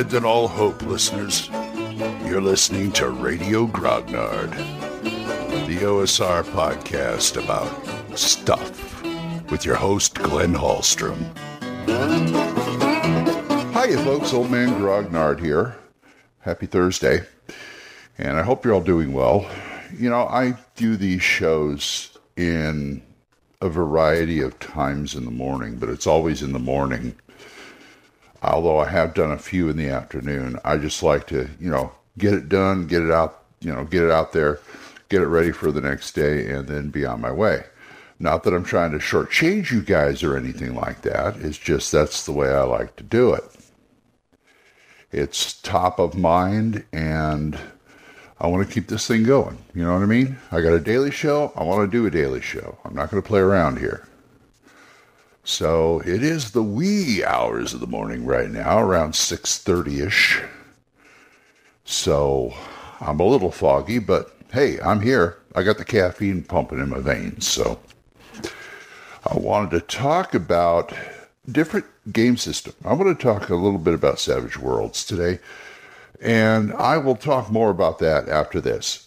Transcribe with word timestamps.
Abandon 0.00 0.24
all 0.24 0.48
hope, 0.48 0.80
listeners. 0.80 1.50
You're 2.24 2.40
listening 2.40 2.90
to 2.92 3.10
Radio 3.10 3.66
Grognard, 3.66 4.50
the 5.66 5.76
OSR 5.76 6.42
podcast 6.42 7.36
about 7.36 8.18
stuff 8.18 9.02
with 9.50 9.66
your 9.66 9.74
host, 9.74 10.14
Glenn 10.14 10.54
Hallstrom. 10.54 11.18
Hiya, 13.74 14.02
folks. 14.02 14.32
Old 14.32 14.50
Man 14.50 14.70
Grognard 14.80 15.38
here. 15.38 15.76
Happy 16.40 16.64
Thursday. 16.64 17.20
And 18.16 18.38
I 18.38 18.42
hope 18.42 18.64
you're 18.64 18.72
all 18.72 18.80
doing 18.80 19.12
well. 19.12 19.46
You 19.98 20.08
know, 20.08 20.26
I 20.28 20.54
do 20.76 20.96
these 20.96 21.22
shows 21.22 22.16
in 22.38 23.02
a 23.60 23.68
variety 23.68 24.40
of 24.40 24.58
times 24.60 25.14
in 25.14 25.26
the 25.26 25.30
morning, 25.30 25.76
but 25.76 25.90
it's 25.90 26.06
always 26.06 26.40
in 26.40 26.54
the 26.54 26.58
morning. 26.58 27.14
Although 28.42 28.78
I 28.78 28.88
have 28.88 29.14
done 29.14 29.32
a 29.32 29.38
few 29.38 29.68
in 29.68 29.76
the 29.76 29.88
afternoon, 29.88 30.58
I 30.64 30.78
just 30.78 31.02
like 31.02 31.26
to, 31.28 31.48
you 31.60 31.70
know, 31.70 31.92
get 32.16 32.32
it 32.32 32.48
done, 32.48 32.86
get 32.86 33.02
it 33.02 33.10
out, 33.10 33.44
you 33.60 33.72
know, 33.72 33.84
get 33.84 34.02
it 34.02 34.10
out 34.10 34.32
there, 34.32 34.60
get 35.08 35.22
it 35.22 35.26
ready 35.26 35.52
for 35.52 35.70
the 35.70 35.80
next 35.80 36.12
day, 36.12 36.50
and 36.50 36.66
then 36.66 36.88
be 36.88 37.04
on 37.04 37.20
my 37.20 37.32
way. 37.32 37.64
Not 38.18 38.42
that 38.44 38.54
I'm 38.54 38.64
trying 38.64 38.92
to 38.92 38.98
shortchange 38.98 39.70
you 39.70 39.82
guys 39.82 40.22
or 40.22 40.36
anything 40.36 40.74
like 40.74 41.02
that. 41.02 41.36
It's 41.36 41.58
just 41.58 41.90
that's 41.90 42.24
the 42.24 42.32
way 42.32 42.48
I 42.48 42.62
like 42.62 42.96
to 42.96 43.02
do 43.02 43.32
it. 43.32 43.44
It's 45.10 45.60
top 45.60 45.98
of 45.98 46.16
mind 46.16 46.84
and 46.92 47.58
I 48.38 48.46
want 48.46 48.66
to 48.66 48.72
keep 48.72 48.88
this 48.88 49.06
thing 49.06 49.24
going. 49.24 49.58
You 49.74 49.84
know 49.84 49.94
what 49.94 50.02
I 50.02 50.06
mean? 50.06 50.38
I 50.52 50.60
got 50.60 50.72
a 50.72 50.80
daily 50.80 51.10
show. 51.10 51.52
I 51.56 51.64
want 51.64 51.90
to 51.90 51.96
do 51.96 52.06
a 52.06 52.10
daily 52.10 52.40
show. 52.40 52.78
I'm 52.84 52.94
not 52.94 53.10
going 53.10 53.22
to 53.22 53.26
play 53.26 53.40
around 53.40 53.78
here. 53.78 54.06
So 55.44 56.00
it 56.00 56.22
is 56.22 56.50
the 56.50 56.62
wee 56.62 57.24
hours 57.24 57.74
of 57.74 57.80
the 57.80 57.86
morning 57.86 58.24
right 58.24 58.50
now, 58.50 58.78
around 58.78 59.14
6:30ish. 59.14 60.44
So 61.84 62.54
I'm 63.00 63.20
a 63.20 63.26
little 63.26 63.50
foggy, 63.50 63.98
but 63.98 64.36
hey, 64.52 64.80
I'm 64.80 65.00
here. 65.00 65.38
I 65.54 65.62
got 65.62 65.78
the 65.78 65.84
caffeine 65.84 66.42
pumping 66.42 66.78
in 66.78 66.88
my 66.88 67.00
veins. 67.00 67.46
So 67.48 67.80
I 69.26 69.36
wanted 69.36 69.70
to 69.70 69.80
talk 69.80 70.34
about 70.34 70.92
different 71.50 71.86
game 72.12 72.36
system. 72.36 72.74
I 72.84 72.92
want 72.92 73.18
to 73.18 73.22
talk 73.22 73.48
a 73.48 73.54
little 73.54 73.78
bit 73.78 73.94
about 73.94 74.20
Savage 74.20 74.58
Worlds 74.58 75.04
today. 75.04 75.40
And 76.20 76.72
I 76.74 76.98
will 76.98 77.16
talk 77.16 77.50
more 77.50 77.70
about 77.70 77.98
that 78.00 78.28
after 78.28 78.60
this. 78.60 79.06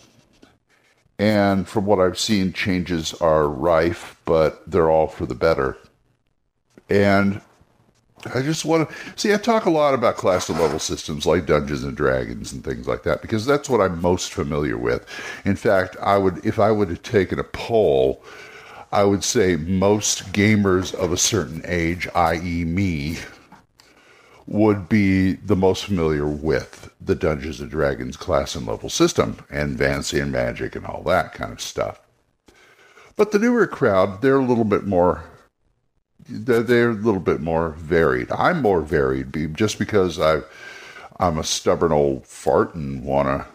And 1.21 1.67
from 1.67 1.85
what 1.85 1.99
I've 1.99 2.17
seen, 2.17 2.51
changes 2.51 3.13
are 3.21 3.47
rife, 3.47 4.19
but 4.25 4.63
they're 4.69 4.89
all 4.89 5.05
for 5.05 5.27
the 5.27 5.35
better. 5.35 5.77
And 6.89 7.41
I 8.33 8.41
just 8.41 8.65
want 8.65 8.89
to 8.89 8.95
see. 9.15 9.31
I 9.31 9.37
talk 9.37 9.65
a 9.65 9.69
lot 9.69 9.93
about 9.93 10.17
class 10.17 10.49
and 10.49 10.59
level 10.59 10.79
systems 10.79 11.27
like 11.27 11.45
Dungeons 11.45 11.83
and 11.83 11.95
Dragons 11.95 12.51
and 12.51 12.63
things 12.63 12.87
like 12.87 13.03
that 13.03 13.21
because 13.21 13.45
that's 13.45 13.69
what 13.69 13.81
I'm 13.81 14.01
most 14.01 14.33
familiar 14.33 14.79
with. 14.79 15.05
In 15.45 15.55
fact, 15.55 15.95
I 16.01 16.17
would, 16.17 16.43
if 16.43 16.57
I 16.57 16.71
would 16.71 16.89
have 16.89 17.03
taken 17.03 17.37
a 17.37 17.43
poll, 17.43 18.23
I 18.91 19.03
would 19.03 19.23
say 19.23 19.57
most 19.57 20.33
gamers 20.33 20.91
of 20.91 21.11
a 21.11 21.17
certain 21.17 21.61
age, 21.65 22.07
i.e., 22.15 22.65
me, 22.65 23.19
would 24.47 24.89
be 24.89 25.33
the 25.33 25.55
most 25.55 25.85
familiar 25.85 26.27
with 26.27 26.91
the 26.99 27.15
Dungeons 27.15 27.59
and 27.59 27.69
Dragons 27.69 28.17
class 28.17 28.55
and 28.55 28.67
level 28.67 28.89
system 28.89 29.37
and 29.49 29.77
fantasy 29.77 30.19
and 30.19 30.31
magic 30.31 30.75
and 30.75 30.85
all 30.85 31.03
that 31.03 31.33
kind 31.33 31.51
of 31.51 31.61
stuff. 31.61 32.01
But 33.15 33.31
the 33.31 33.39
newer 33.39 33.67
crowd, 33.67 34.21
they're 34.21 34.39
a 34.39 34.45
little 34.45 34.63
bit 34.63 34.85
more 34.85 35.23
they're, 36.29 36.91
a 36.91 36.93
little 36.93 37.19
bit 37.19 37.41
more 37.41 37.71
varied. 37.71 38.31
I'm 38.31 38.61
more 38.61 38.81
varied 38.81 39.55
just 39.55 39.79
because 39.79 40.19
I 40.19 40.41
I'm 41.19 41.37
a 41.37 41.43
stubborn 41.43 41.91
old 41.91 42.25
fart 42.25 42.73
and 42.73 43.03
want 43.03 43.45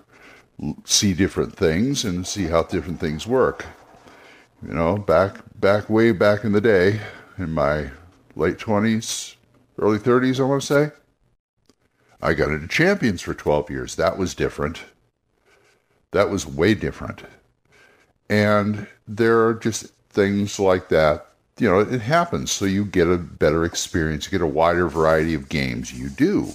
to 0.61 0.77
see 0.85 1.13
different 1.13 1.57
things 1.57 2.05
and 2.05 2.27
see 2.27 2.47
how 2.47 2.63
different 2.65 3.01
things 3.01 3.27
work. 3.27 3.67
You 4.63 4.75
know, 4.75 4.97
back 4.97 5.37
back 5.59 5.89
way 5.91 6.13
back 6.13 6.45
in 6.45 6.53
the 6.53 6.61
day 6.61 7.01
in 7.39 7.53
my 7.53 7.91
late 8.35 8.59
20s, 8.59 9.36
early 9.79 9.99
30s, 9.99 10.41
I 10.41 10.45
want 10.45 10.63
to 10.63 10.67
say. 10.67 10.91
I 12.23 12.35
got 12.35 12.51
into 12.51 12.69
champions 12.69 13.21
for 13.23 13.35
12 13.35 13.71
years. 13.71 13.97
That 13.97 14.19
was 14.19 14.35
different. 14.35 14.85
That 16.13 16.31
was 16.31 16.47
way 16.47 16.75
different. 16.75 17.23
And 18.29 18.87
there 19.07 19.47
are 19.47 19.55
just 19.55 19.93
things 20.11 20.59
like 20.59 20.89
that. 20.89 21.27
You 21.59 21.69
know, 21.69 21.81
it 21.81 22.01
happens. 22.01 22.51
So 22.53 22.65
you 22.65 22.85
get 22.85 23.09
a 23.09 23.19
better 23.19 23.65
experience, 23.65 24.27
you 24.27 24.31
get 24.31 24.45
a 24.45 24.47
wider 24.47 24.89
variety 24.89 25.35
of 25.35 25.49
games. 25.49 25.93
You 25.93 26.09
do. 26.09 26.55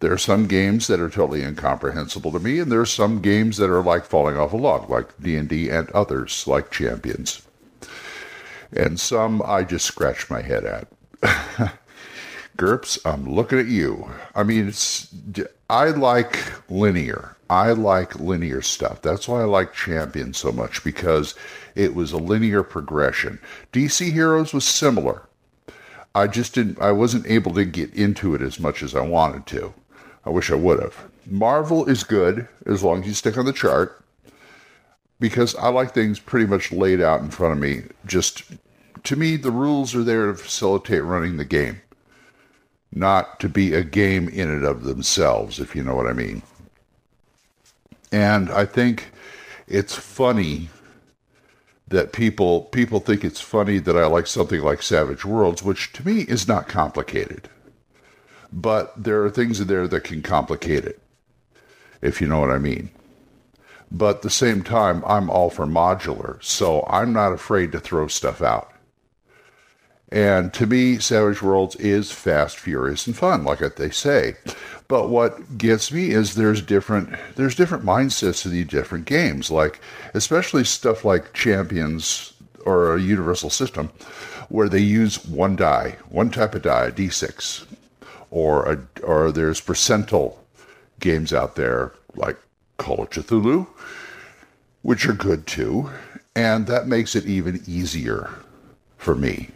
There 0.00 0.12
are 0.12 0.18
some 0.18 0.46
games 0.46 0.86
that 0.86 0.98
are 0.98 1.10
totally 1.10 1.42
incomprehensible 1.42 2.32
to 2.32 2.38
me, 2.38 2.58
and 2.58 2.72
there 2.72 2.80
are 2.80 2.86
some 2.86 3.20
games 3.20 3.58
that 3.58 3.68
are 3.68 3.82
like 3.82 4.06
falling 4.06 4.36
off 4.36 4.54
a 4.54 4.56
log, 4.56 4.88
like 4.88 5.08
D&D 5.20 5.68
and 5.68 5.90
others, 5.90 6.46
like 6.46 6.70
Champions. 6.70 7.42
And 8.72 8.98
some 8.98 9.42
I 9.44 9.62
just 9.64 9.84
scratch 9.84 10.30
my 10.30 10.40
head 10.40 10.64
at. 10.64 10.88
I'm 12.60 13.24
looking 13.24 13.58
at 13.58 13.68
you. 13.68 14.10
I 14.34 14.42
mean, 14.42 14.68
it's 14.68 15.08
I 15.70 15.86
like 15.86 16.36
linear. 16.70 17.34
I 17.48 17.72
like 17.72 18.20
linear 18.20 18.60
stuff. 18.60 19.00
That's 19.00 19.26
why 19.26 19.40
I 19.40 19.44
like 19.44 19.72
Champion 19.72 20.34
so 20.34 20.52
much 20.52 20.84
because 20.84 21.34
it 21.74 21.94
was 21.94 22.12
a 22.12 22.18
linear 22.18 22.62
progression. 22.62 23.40
DC 23.72 24.12
Heroes 24.12 24.52
was 24.52 24.66
similar. 24.66 25.22
I 26.14 26.26
just 26.26 26.54
didn't 26.54 26.78
I 26.82 26.92
wasn't 26.92 27.26
able 27.26 27.54
to 27.54 27.64
get 27.64 27.94
into 27.94 28.34
it 28.34 28.42
as 28.42 28.60
much 28.60 28.82
as 28.82 28.94
I 28.94 29.00
wanted 29.00 29.46
to. 29.46 29.72
I 30.26 30.30
wish 30.30 30.50
I 30.50 30.56
would 30.56 30.80
have. 30.80 31.08
Marvel 31.26 31.88
is 31.88 32.04
good 32.04 32.46
as 32.66 32.82
long 32.82 33.00
as 33.00 33.06
you 33.06 33.14
stick 33.14 33.38
on 33.38 33.46
the 33.46 33.54
chart 33.54 34.04
because 35.18 35.54
I 35.54 35.68
like 35.68 35.94
things 35.94 36.18
pretty 36.18 36.46
much 36.46 36.72
laid 36.72 37.00
out 37.00 37.22
in 37.22 37.30
front 37.30 37.54
of 37.54 37.58
me. 37.58 37.84
Just 38.04 38.42
to 39.04 39.16
me, 39.16 39.36
the 39.36 39.50
rules 39.50 39.94
are 39.94 40.04
there 40.04 40.26
to 40.26 40.34
facilitate 40.34 41.04
running 41.04 41.38
the 41.38 41.46
game 41.46 41.80
not 42.92 43.38
to 43.40 43.48
be 43.48 43.72
a 43.72 43.84
game 43.84 44.28
in 44.28 44.50
and 44.50 44.64
of 44.64 44.84
themselves, 44.84 45.60
if 45.60 45.76
you 45.76 45.82
know 45.82 45.94
what 45.94 46.06
I 46.06 46.12
mean. 46.12 46.42
And 48.12 48.50
I 48.50 48.64
think 48.64 49.10
it's 49.68 49.94
funny 49.94 50.68
that 51.88 52.12
people 52.12 52.62
people 52.62 53.00
think 53.00 53.24
it's 53.24 53.40
funny 53.40 53.78
that 53.78 53.96
I 53.96 54.06
like 54.06 54.26
something 54.26 54.60
like 54.60 54.82
Savage 54.82 55.24
Worlds, 55.24 55.62
which 55.62 55.92
to 55.94 56.06
me 56.06 56.22
is 56.22 56.48
not 56.48 56.68
complicated. 56.68 57.48
But 58.52 58.92
there 58.96 59.24
are 59.24 59.30
things 59.30 59.60
in 59.60 59.68
there 59.68 59.86
that 59.86 60.04
can 60.04 60.22
complicate 60.22 60.84
it, 60.84 61.00
if 62.02 62.20
you 62.20 62.26
know 62.26 62.40
what 62.40 62.50
I 62.50 62.58
mean. 62.58 62.90
But 63.92 64.16
at 64.16 64.22
the 64.22 64.30
same 64.30 64.62
time, 64.62 65.04
I'm 65.06 65.30
all 65.30 65.50
for 65.50 65.66
modular, 65.66 66.42
so 66.42 66.84
I'm 66.88 67.12
not 67.12 67.32
afraid 67.32 67.72
to 67.72 67.80
throw 67.80 68.08
stuff 68.08 68.42
out. 68.42 68.72
And 70.12 70.52
to 70.54 70.66
me, 70.66 70.98
Savage 70.98 71.40
Worlds 71.40 71.76
is 71.76 72.10
fast, 72.10 72.58
furious, 72.58 73.06
and 73.06 73.16
fun, 73.16 73.44
like 73.44 73.60
they 73.76 73.90
say. 73.90 74.34
But 74.88 75.08
what 75.08 75.56
gets 75.56 75.92
me 75.92 76.10
is 76.10 76.34
there's 76.34 76.62
different 76.62 77.14
there's 77.36 77.54
different 77.54 77.84
mindsets 77.84 78.42
to 78.42 78.48
the 78.48 78.64
different 78.64 79.04
games, 79.04 79.50
like 79.50 79.80
especially 80.14 80.64
stuff 80.64 81.04
like 81.04 81.32
Champions 81.32 82.32
or 82.66 82.96
a 82.96 83.00
Universal 83.00 83.50
System, 83.50 83.90
where 84.48 84.68
they 84.68 84.80
use 84.80 85.24
one 85.24 85.54
die, 85.54 85.96
one 86.08 86.30
type 86.30 86.56
of 86.56 86.62
die, 86.62 86.86
a 86.86 86.92
D6, 86.92 87.66
or 88.32 88.72
a, 88.72 89.04
or 89.04 89.30
there's 89.30 89.60
percentile 89.60 90.36
games 90.98 91.32
out 91.32 91.54
there 91.54 91.92
like 92.16 92.36
Call 92.78 93.02
of 93.02 93.10
Cthulhu, 93.10 93.68
which 94.82 95.06
are 95.06 95.12
good 95.12 95.46
too, 95.46 95.88
and 96.34 96.66
that 96.66 96.88
makes 96.88 97.14
it 97.14 97.26
even 97.26 97.62
easier 97.64 98.28
for 98.98 99.14
me 99.14 99.50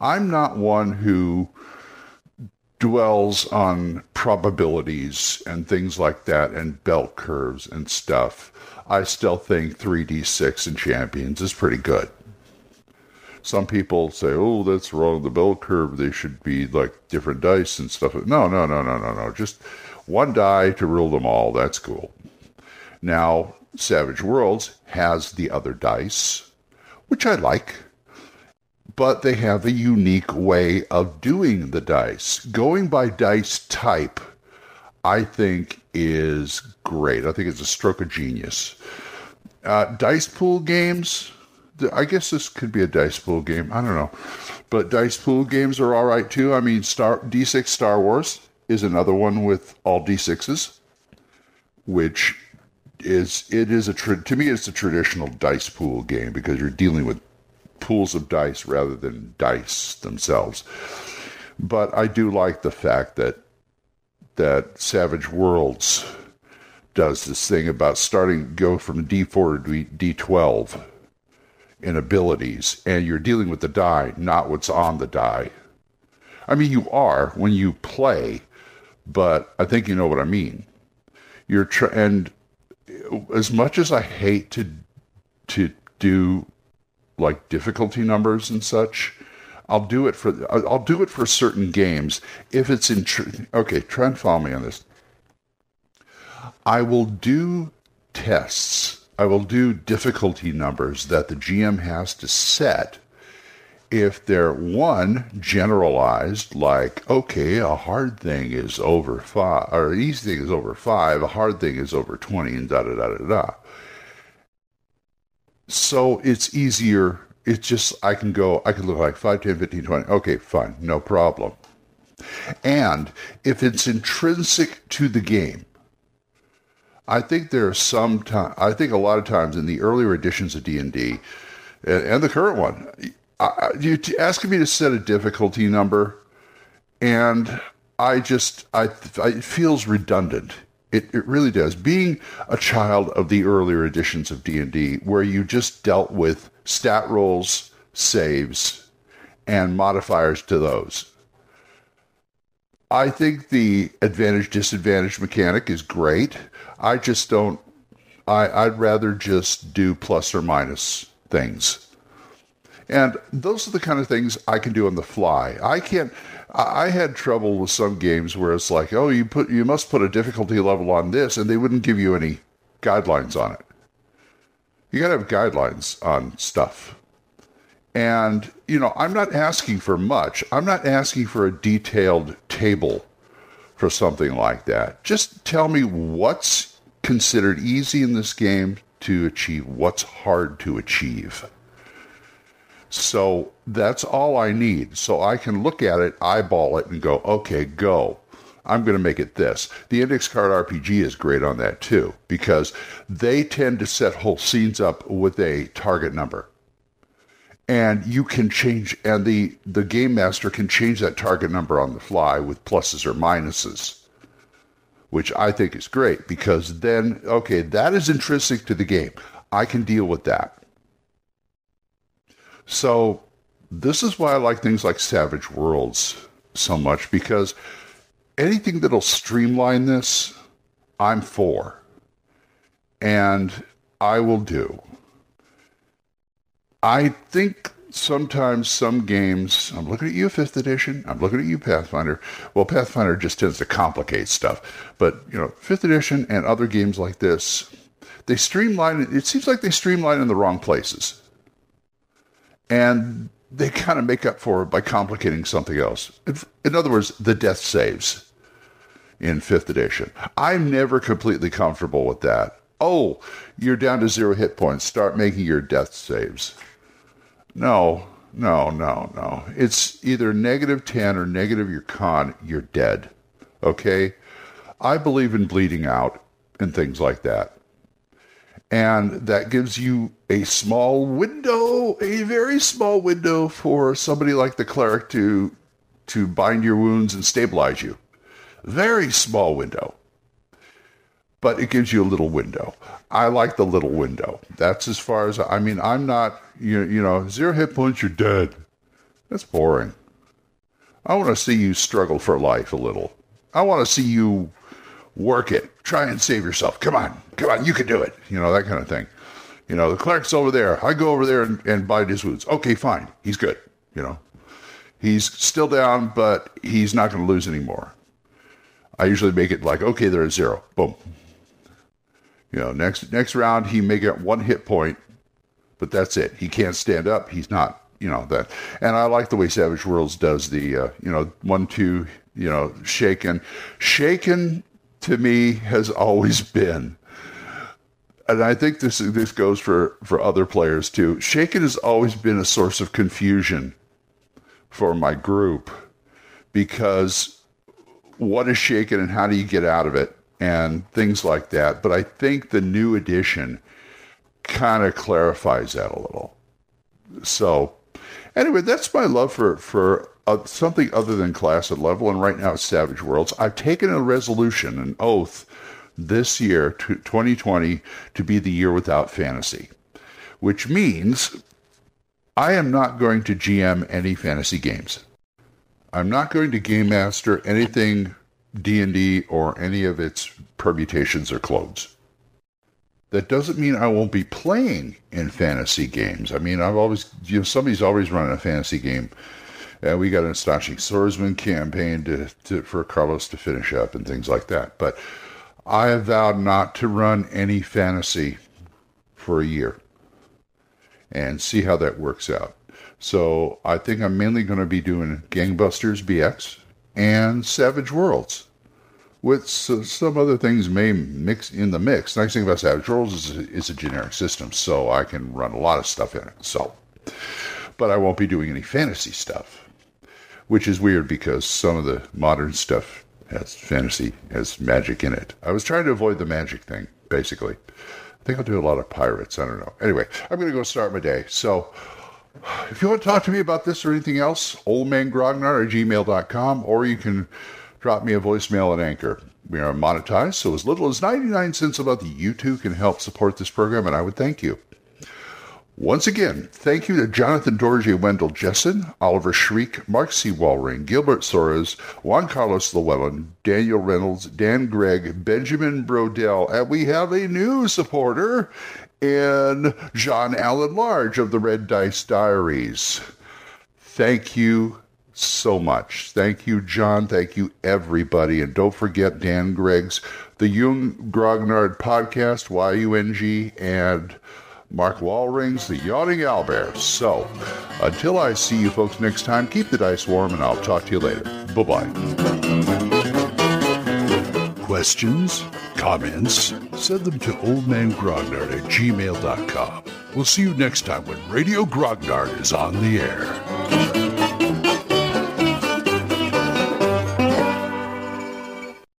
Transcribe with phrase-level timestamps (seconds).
[0.00, 1.48] I'm not one who
[2.78, 8.52] dwells on probabilities and things like that and bell curves and stuff.
[8.86, 12.08] I still think 3d6 and champions is pretty good.
[13.42, 15.22] some people say, "Oh, that's wrong.
[15.22, 15.96] The bell curve.
[15.98, 19.30] They should be like different dice and stuff." No, no, no, no, no, no.
[19.32, 19.62] Just
[20.06, 21.52] one die to rule them all.
[21.52, 22.12] That's cool.
[23.02, 26.50] Now, Savage Worlds has the other dice,
[27.08, 27.74] which I like,
[28.96, 32.44] but they have a unique way of doing the dice.
[32.46, 34.20] Going by dice type,
[35.04, 37.24] I think, is great.
[37.24, 38.76] I think it's a stroke of genius.
[39.64, 41.32] Uh, dice pool games,
[41.92, 43.72] I guess this could be a dice pool game.
[43.72, 44.10] I don't know.
[44.70, 46.54] But dice pool games are all right too.
[46.54, 50.78] I mean, Star D6 Star Wars is another one with all D6s,
[51.86, 52.36] which
[53.00, 57.04] is it is a to me it's a traditional dice pool game because you're dealing
[57.04, 57.20] with
[57.84, 60.64] pools of dice rather than dice themselves.
[61.58, 63.36] But I do like the fact that
[64.36, 66.10] that Savage Worlds
[66.94, 70.80] does this thing about starting go from D4 to D12
[71.82, 75.50] in abilities, and you're dealing with the die, not what's on the die.
[76.48, 78.40] I mean, you are when you play,
[79.06, 80.64] but I think you know what I mean.
[81.46, 82.30] You're tr- and
[83.34, 84.72] as much as I hate to
[85.48, 86.46] to do
[87.18, 89.14] like difficulty numbers and such,
[89.68, 92.20] I'll do it for I'll do it for certain games
[92.52, 93.04] if it's in.
[93.04, 94.84] Tr- okay, try and follow me on this.
[96.66, 97.70] I will do
[98.12, 99.04] tests.
[99.18, 102.98] I will do difficulty numbers that the GM has to set
[103.90, 110.34] if they're one generalized, like okay, a hard thing is over five, or an easy
[110.34, 113.24] thing is over five, a hard thing is over twenty, and da da da da
[113.24, 113.50] da.
[115.68, 117.20] So it's easier.
[117.44, 118.62] It's just I can go.
[118.64, 120.04] I can look like 5, 10, 15, 20.
[120.06, 121.52] Okay, fine, no problem.
[122.62, 123.12] And
[123.44, 125.66] if it's intrinsic to the game,
[127.06, 128.54] I think there are some time.
[128.56, 131.18] I think a lot of times in the earlier editions of D and D,
[131.86, 132.88] and the current one,
[133.40, 136.18] I, you asking me to set a difficulty number,
[137.02, 137.60] and
[137.98, 138.88] I just I,
[139.22, 140.52] I it feels redundant.
[140.94, 141.74] It, it really does.
[141.74, 146.12] Being a child of the earlier editions of D and D, where you just dealt
[146.12, 148.88] with stat rolls, saves,
[149.46, 151.10] and modifiers to those.
[152.92, 156.38] I think the advantage disadvantage mechanic is great.
[156.78, 157.58] I just don't.
[158.28, 161.88] I, I'd rather just do plus or minus things.
[162.88, 165.56] And those are the kind of things I can do on the fly.
[165.60, 166.12] I can't.
[166.54, 170.02] I had trouble with some games where it's like, oh, you put you must put
[170.02, 172.38] a difficulty level on this, and they wouldn't give you any
[172.80, 173.66] guidelines on it.
[174.92, 176.94] You got to have guidelines on stuff.
[177.94, 180.44] And you know, I'm not asking for much.
[180.52, 183.04] I'm not asking for a detailed table
[183.74, 185.02] for something like that.
[185.02, 191.48] Just tell me what's considered easy in this game to achieve, what's hard to achieve.
[192.94, 194.96] So that's all I need.
[194.96, 198.18] So I can look at it, eyeball it, and go, okay, go.
[198.64, 199.68] I'm going to make it this.
[199.88, 202.72] The Index Card RPG is great on that too, because
[203.08, 206.48] they tend to set whole scenes up with a target number.
[207.68, 211.94] And you can change, and the, the game master can change that target number on
[211.94, 214.02] the fly with pluses or minuses,
[215.10, 219.12] which I think is great because then, okay, that is intrinsic to the game.
[219.50, 220.63] I can deal with that.
[222.66, 223.22] So
[223.70, 227.54] this is why I like things like Savage Worlds so much because
[228.38, 230.34] anything that'll streamline this,
[230.98, 231.82] I'm for.
[233.00, 233.52] And
[234.00, 234.80] I will do.
[236.82, 241.58] I think sometimes some games, I'm looking at you, 5th edition, I'm looking at you,
[241.58, 242.20] Pathfinder.
[242.54, 244.94] Well, Pathfinder just tends to complicate stuff.
[244.98, 247.74] But, you know, 5th edition and other games like this,
[248.26, 251.20] they streamline, it seems like they streamline in the wrong places
[252.70, 256.18] and they kind of make up for it by complicating something else.
[256.64, 258.32] In other words, the death saves
[259.20, 260.10] in fifth edition.
[260.36, 262.60] I'm never completely comfortable with that.
[262.80, 263.20] Oh,
[263.58, 264.84] you're down to zero hit points.
[264.84, 266.56] Start making your death saves.
[267.54, 269.44] No, no, no, no.
[269.56, 273.10] It's either negative 10 or negative your con, you're dead.
[273.62, 274.14] Okay?
[274.80, 276.22] I believe in bleeding out
[276.58, 277.53] and things like that
[278.74, 284.64] and that gives you a small window, a very small window for somebody like the
[284.64, 285.54] cleric to
[286.08, 287.96] to bind your wounds and stabilize you.
[288.64, 289.94] Very small window.
[291.40, 292.74] But it gives you a little window.
[293.12, 294.40] I like the little window.
[294.56, 298.08] That's as far as I mean, I'm not you you know, zero hit points, you're
[298.08, 298.56] dead.
[299.30, 299.94] That's boring.
[301.06, 303.12] I want to see you struggle for life a little.
[303.52, 304.50] I want to see you
[305.16, 305.70] work it.
[305.84, 306.80] Try and save yourself.
[306.80, 308.14] Come on, come on, you can do it.
[308.30, 309.06] You know that kind of thing.
[309.68, 310.84] You know, the clerk's over there.
[310.84, 312.46] I go over there and, and buy his wounds.
[312.48, 313.08] Okay, fine.
[313.22, 313.58] He's good.
[313.94, 314.18] You know,
[315.00, 317.92] he's still down, but he's not going to lose anymore.
[318.98, 320.62] I usually make it like, okay, they're at zero.
[320.76, 320.94] Boom.
[322.52, 324.96] You know, next next round he may get one hit point,
[325.78, 326.34] but that's it.
[326.38, 327.28] He can't stand up.
[327.28, 328.50] He's not, you know, that.
[328.80, 332.06] And I like the way Savage Worlds does the, uh, you know, one, two,
[332.36, 333.40] you know, shaken.
[333.78, 334.62] Shaken
[335.04, 336.96] to me has always been,
[338.28, 341.20] and I think this this goes for for other players too.
[341.20, 343.74] Shaken has always been a source of confusion
[344.70, 345.70] for my group
[346.52, 347.42] because
[348.18, 351.82] what is shaken and how do you get out of it and things like that.
[351.82, 353.60] But I think the new edition
[354.42, 356.36] kind of clarifies that a little.
[357.22, 357.74] So,
[358.36, 362.08] anyway, that's my love for for uh, something other than class and level.
[362.08, 363.32] And right now, it's Savage Worlds.
[363.38, 365.46] I've taken a resolution, an oath,
[365.96, 367.80] this year, to 2020,
[368.14, 369.68] to be the year without fantasy,
[370.40, 371.42] which means
[372.36, 375.04] I am not going to GM any fantasy games.
[375.92, 378.14] I'm not going to game master anything
[378.60, 381.94] D&D or any of its permutations or clones.
[383.14, 386.32] That doesn't mean I won't be playing in fantasy games.
[386.32, 389.08] I mean, I've always, you know, somebody's always running a fantasy game.
[389.82, 394.04] And we got an astonishing swordsman campaign to, to, for Carlos to finish up and
[394.04, 394.78] things like that.
[394.78, 394.98] But
[395.64, 398.36] I have vowed not to run any fantasy
[399.14, 399.78] for a year
[401.12, 402.56] and see how that works out.
[402.98, 406.58] So I think I'm mainly going to be doing Gangbusters BX
[406.96, 408.48] and Savage Worlds.
[409.24, 412.14] With some other things may mix in the mix.
[412.14, 415.58] Nice thing about Savage Worlds is it's a generic system, so I can run a
[415.58, 416.34] lot of stuff in it.
[416.42, 416.74] So,
[417.78, 419.66] but I won't be doing any fantasy stuff,
[420.48, 425.32] which is weird because some of the modern stuff has fantasy, has magic in it.
[425.42, 427.54] I was trying to avoid the magic thing, basically.
[427.54, 429.38] I think I'll do a lot of pirates.
[429.38, 429.72] I don't know.
[429.80, 431.24] Anyway, I'm going to go start my day.
[431.28, 431.72] So,
[432.70, 436.62] if you want to talk to me about this or anything else, oldmangrognard at gmail.com,
[436.66, 437.26] or you can
[437.84, 439.20] drop me a voicemail at Anchor.
[439.46, 442.98] We are monetized, so as little as 99 cents a month, you too can help
[442.98, 444.58] support this program, and I would thank you.
[445.76, 450.30] Once again, thank you to Jonathan Dorje, Wendell Jessen, Oliver Shriek, Mark C.
[450.30, 457.12] Walring, Gilbert Soares, Juan Carlos Llewellyn, Daniel Reynolds, Dan Gregg, Benjamin Brodell, and we have
[457.12, 458.50] a new supporter
[459.02, 463.02] in John Allen Large of the Red Dice Diaries.
[463.78, 464.78] Thank you
[465.14, 466.10] so much.
[466.10, 467.06] Thank you, John.
[467.06, 468.40] Thank you, everybody.
[468.42, 470.00] And don't forget Dan Gregg's
[470.38, 474.14] The Yung Grognard Podcast, Y U N G, and
[474.70, 476.76] Mark Walring's The Yawning Owlbear.
[476.76, 477.28] So,
[477.80, 480.90] until I see you folks next time, keep the dice warm, and I'll talk to
[480.92, 481.22] you later.
[481.54, 482.94] Bye bye.
[484.64, 485.44] Questions?
[485.76, 486.34] Comments?
[486.76, 489.84] Send them to oldmangrognard at gmail.com.
[490.16, 493.53] We'll see you next time when Radio Grognard is on the air.